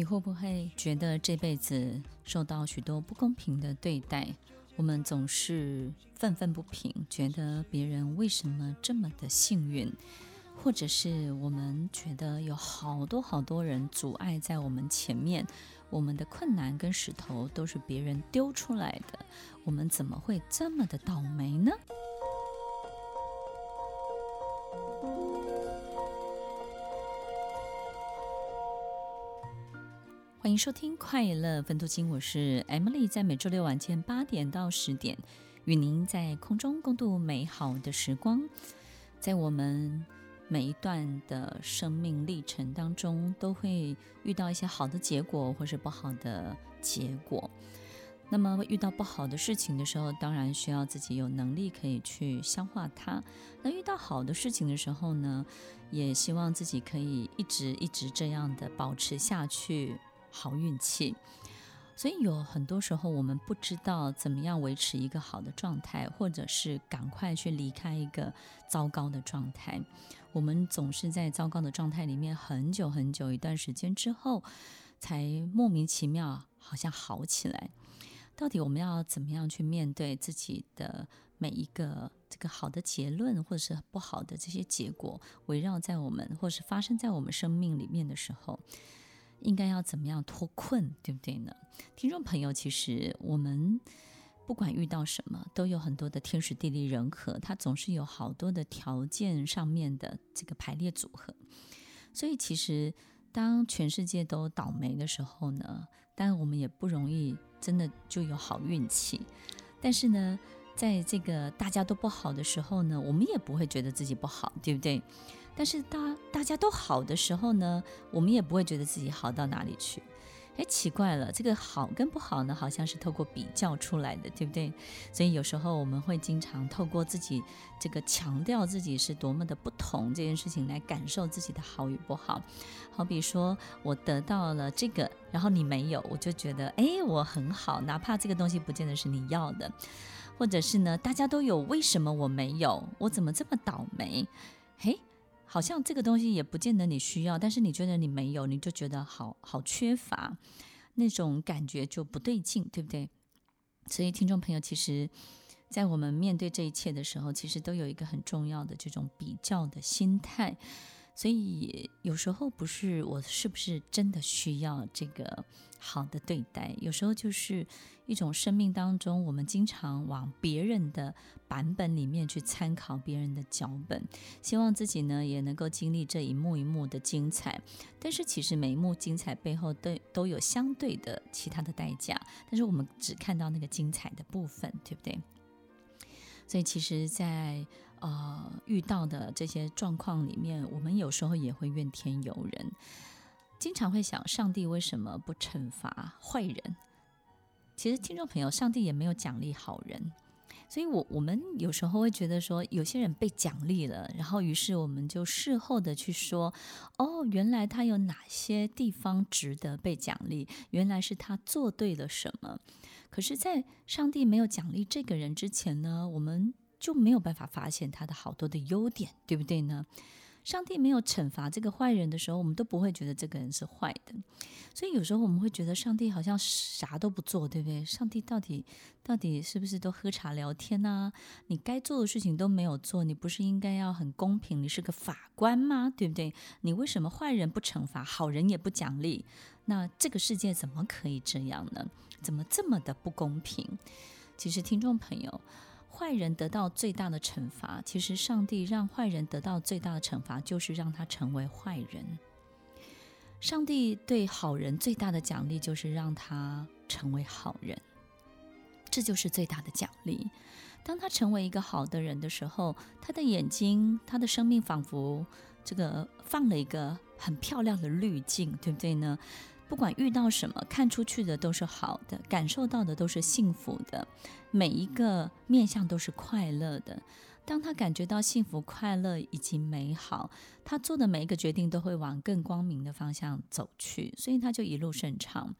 [0.00, 4.34] 你会不会觉得这辈子受到许多不公平的对待？
[4.76, 9.92] 我们总是愤愤不平，觉得别人为什么这么的幸运，
[10.56, 15.46] 或者是我们觉得有好多好多人阻碍在我们前面，
[15.90, 19.18] 我们的困难跟石头都是别人丢出来的，
[19.64, 21.72] 我们怎么会这么的倒霉呢？
[30.50, 35.16] 欢迎收听《快乐分多金》，我是 Emily，在每周六晚间八点到十点，
[35.64, 38.42] 与您在空中共度美好的时光。
[39.20, 40.04] 在我们
[40.48, 47.48] 每一段的生命历程当中，都会遇到一些好的结果，或是不好的结果。
[48.28, 53.22] 那么遇到不好的事情的时候，当然需要自己有能力可以去消化它。
[53.62, 55.46] 那遇到好的事情的时候呢，
[55.92, 59.96] 也希望自己可以一直一直这样的保持下去。
[60.30, 61.14] 好运气，
[61.96, 68.32] 所以有很多时候我们不知道怎么样维持一个好的状态，或者是赶快去离开一个
[68.68, 69.80] 糟糕的状态。
[70.32, 74.42] 我们总是在糟糕的状态里面很久很久一段时间之后，
[74.98, 77.70] 才莫名其妙好像好起来。
[78.36, 88.58] 到底我们要怎么样去面对自己的每一个这个好的结论，或者是不好的这些结果，围绕在我们，或是发生在我们生命里面的时候？
[89.40, 91.54] 应该要怎么样脱困，对不对呢？
[91.96, 93.80] 听众朋友，其实我们
[94.46, 101.34] 不管遇到什么，都有很多的天时地利人和，它总是有好多的条件上面的这个排列组合。
[102.12, 102.92] 所以，其实
[103.32, 109.20] 当全世界都倒霉的时候呢，当然我们也不容易真的就有好运气。
[109.80, 110.38] 但是呢，
[110.74, 115.00] 在这个大家都不好的时候呢，我们也不会觉得自己不好，对不对？
[115.56, 115.98] 但是大
[116.32, 120.02] 大家都好的时候呢，我们也不会觉得自己好到哪里去。
[120.56, 124.70] 哎，奇怪了，这个好跟不好呢，好像是透过比较出来的，对不对？
[125.10, 127.42] 所以有时候我们会经常透过自己
[127.78, 132.42] 这个强调自己是多么的不同这件事情来感受自己的好与不好。
[132.90, 139.72] 好比说我得到了这个，然后你没有，我就觉得哎，我很好，哪怕这个东西不见得是你要的，
[140.36, 142.86] 或者是呢，大家都有，为什么我没有？
[142.98, 144.26] 我怎么这么倒霉？
[144.76, 145.00] 嘿。
[145.52, 150.38] 好像这个东西也不见得你需要，但是你觉得你没有，你就觉得好好缺乏，
[150.94, 153.10] 那种感觉就不对劲，对不对？
[153.88, 155.10] 所以听众朋友，其实，
[155.68, 160.56] 在我们面对这一切的时候，其实都有一个很重要的这种比较的心态。
[161.14, 165.44] 所以有时候不是我是不是真的需要这个
[165.78, 167.66] 好的对待，有时候就是
[168.06, 171.14] 一种生命当中，我们经常往别人的
[171.46, 174.02] 版本里面去参考别人的脚本，
[174.40, 177.60] 希望自己呢也能够经历这一幕一幕的精彩。
[177.98, 182.18] 但是其实每一幕精彩背后都都有相对的其他的代价，
[182.50, 185.18] 但是我们只看到那个精彩的部分，对不对？
[186.50, 187.64] 所以其实在，
[188.00, 192.72] 呃遇到的这些状况里面，我们有时候也会怨天尤人，
[193.60, 196.76] 经常会想：上帝为什么不惩罚坏人？
[197.76, 200.10] 其实，听众朋友，上帝也没有奖励好人。
[200.68, 206.52] 所以，我我们有时候会觉得说，有些人被奖励了，然后于是我们就事后的去说，
[206.98, 212.58] 哦，原来他有哪些地方值得被奖励，原来是他做对了什么。
[213.10, 219.84] 可是，在上帝没有奖励这个人之前呢，我们就没有办法发现他的好多的优点，对不对呢？
[220.42, 224.14] 上帝没有惩罚这个坏人的时候，我们都不会觉得这个人是坏的。
[224.74, 227.84] 所以有时候我们会觉得上帝好像啥都不做，对不对？
[227.84, 228.64] 上帝到底
[229.02, 231.12] 到底是不是都喝茶聊天呢？
[231.48, 234.62] 你该做的事情都没有做，你不是应该要很公平？
[234.62, 235.92] 你是个法官吗？
[235.94, 236.32] 对不对？
[236.62, 239.24] 你为什么坏人不惩罚，好人也不奖励？
[239.66, 241.86] 那这个世界怎么可以这样呢？
[242.22, 243.78] 怎么这么的不公平？
[244.36, 245.40] 其实听众朋友。
[245.92, 252.18] 坏人得到最大的惩罚，其实上帝让坏人得到最大的惩罚，就是让他成为坏人。
[253.40, 257.78] 上帝对好人最大的奖励，就是让他成为好人，
[258.90, 260.30] 这就是最大的奖励。
[260.82, 265.26] 当他成为一个好的人的时候，他的眼睛，他的生命仿佛
[265.64, 269.18] 这个放了一个很漂亮的滤镜，对不对呢？
[269.70, 274.06] 不管遇到什么，看出去的都是好的，感受到的都是幸福的，
[274.50, 277.00] 每一个面相都是快乐的。
[277.44, 280.28] 当他感觉到幸福、快乐以及美好，
[280.64, 285.54] 他做的每一个决定都会往更光明的方向走去，所以他就一路顺畅。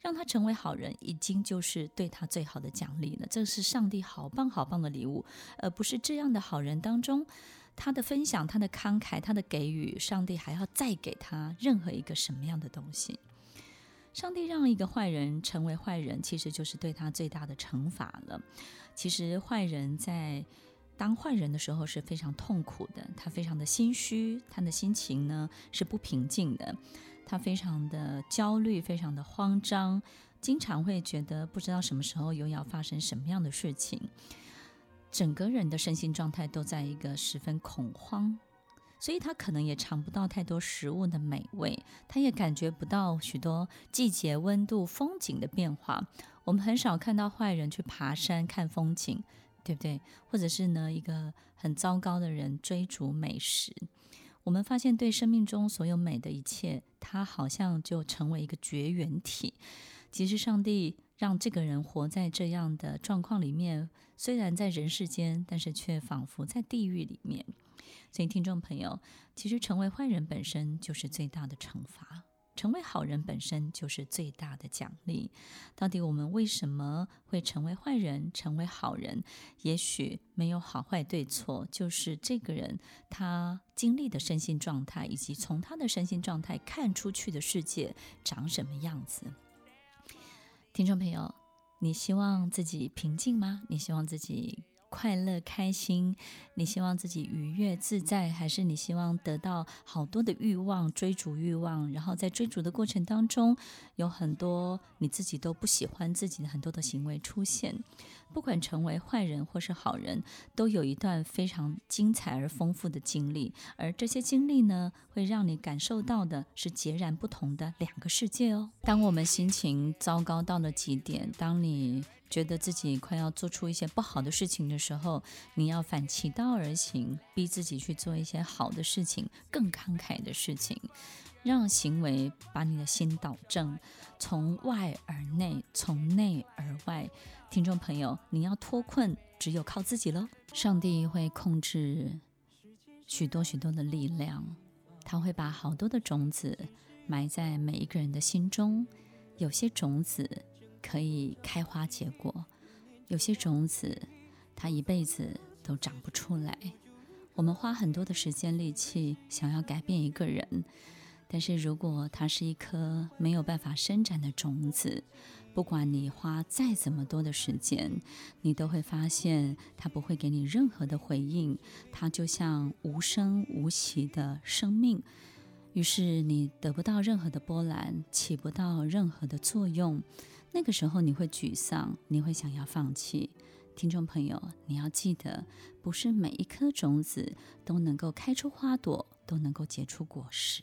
[0.00, 3.26] 让他成为好人，已经就是对他最好的奖励了。
[3.28, 5.24] 这是上帝好棒好棒的礼物，
[5.58, 7.26] 而不是这样的好人当中，
[7.74, 13.18] 他的分享、他的慷慨、他的给予，上帝还要再给他任何一个什么样的东西？
[14.16, 18.40] 上帝让一个坏人成为坏人，其实就是对他最大的惩罚了。
[18.94, 20.42] 其实坏人在。
[20.98, 26.74] 当坏人的时候是非常痛苦的，他非常的心虚，他的心情呢是不平静的，
[27.26, 30.00] 他非常的焦虑，非常的慌张，
[30.40, 34.08] 经常会觉得不知道什么时候又要发生什么样的事情，
[35.10, 38.38] 整个人的身心状态都在一个十分恐慌，
[38.98, 41.78] 所以他可能也尝不到太多食物的美味，
[42.08, 46.08] 他也感觉不到许多季节、温度、风景的变化。
[46.44, 49.22] 我们很少看到坏人去爬山看风景。
[49.66, 50.00] 对不对？
[50.30, 53.74] 或者是呢，一个很糟糕的人追逐美食，
[54.44, 59.54] 我们发现对生命中所有美的一切，他好像就成为一个绝缘体。
[60.12, 67.44] 其实上帝让这个人活在这样的状况里面，虽然在人世间，但是却仿佛在地狱里面。
[68.12, 69.00] 所以听众朋友，
[69.34, 72.24] 其实成为坏人本身就是最大的惩罚。
[72.54, 75.30] 成为好人本身就是最大的奖励。
[75.74, 79.22] 到底我们为什么会成为坏人，成为好人？
[79.60, 82.78] 也许没有好坏对错，就是这个人
[83.10, 87.94] 他经历的身心状态，以及从他的身心状态看出去的世界
[88.24, 89.30] 长什么样子。
[90.72, 91.34] 听众朋友，
[91.80, 93.64] 你希望自己平静吗？
[93.68, 94.64] 你希望自己？
[94.96, 96.16] 快乐开心，
[96.54, 103.54] 你希望自己愉悦自在，还是你希望得到好多的欲望，追逐欲望，然后在追逐的过程当中，
[103.96, 107.84] 有很多你自己都不喜欢自己的很多的行为出现。
[108.36, 110.22] 不管成为坏人或是好人，
[110.54, 118.68] 都有一段非常精彩而丰富的经历，而这些经历呢，会让你感受到的是截然不同的两个世界哦。
[118.82, 125.22] 当我们心情糟糕到了极点，当你觉得自己快要做出一些不好的事情的时候，
[125.54, 130.78] 你要反其道而行，逼自己去做一些好的事情，更慷慨的事情，
[131.42, 133.78] 让行为把你的心导正，
[134.18, 137.08] 从外而内，从内而外。
[137.48, 140.28] 听众朋友，你要脱困，只有靠自己喽。
[140.52, 142.18] 上帝会控制
[143.06, 144.44] 许多许多的力量，
[145.04, 146.58] 他会把好多的种子
[147.06, 148.86] 埋在每一个人的心中。
[149.38, 150.28] 有些种子
[150.82, 152.44] 可以开花结果，
[153.08, 154.02] 有些种子
[154.54, 156.56] 它一辈子都长不出来。
[157.34, 160.64] 我们花很多的时间力气想要改变一个人，
[161.28, 165.02] 但是如果它是一颗没有办法伸展的种子，
[165.52, 168.00] 不管你花再怎么多的时间，
[168.42, 171.58] 你都会发现它不会给你任何的回应，
[171.90, 175.02] 它就像无声无息的生命。
[175.72, 180.02] 于是你得不到任何的波澜，起不到任何的作用。
[180.52, 183.30] 那个时候你会沮丧，你会想要放弃。
[183.74, 185.44] 听众朋友，你要记得，
[185.82, 190.62] 不是每一颗种子都能够开出花朵，都能够结出果实。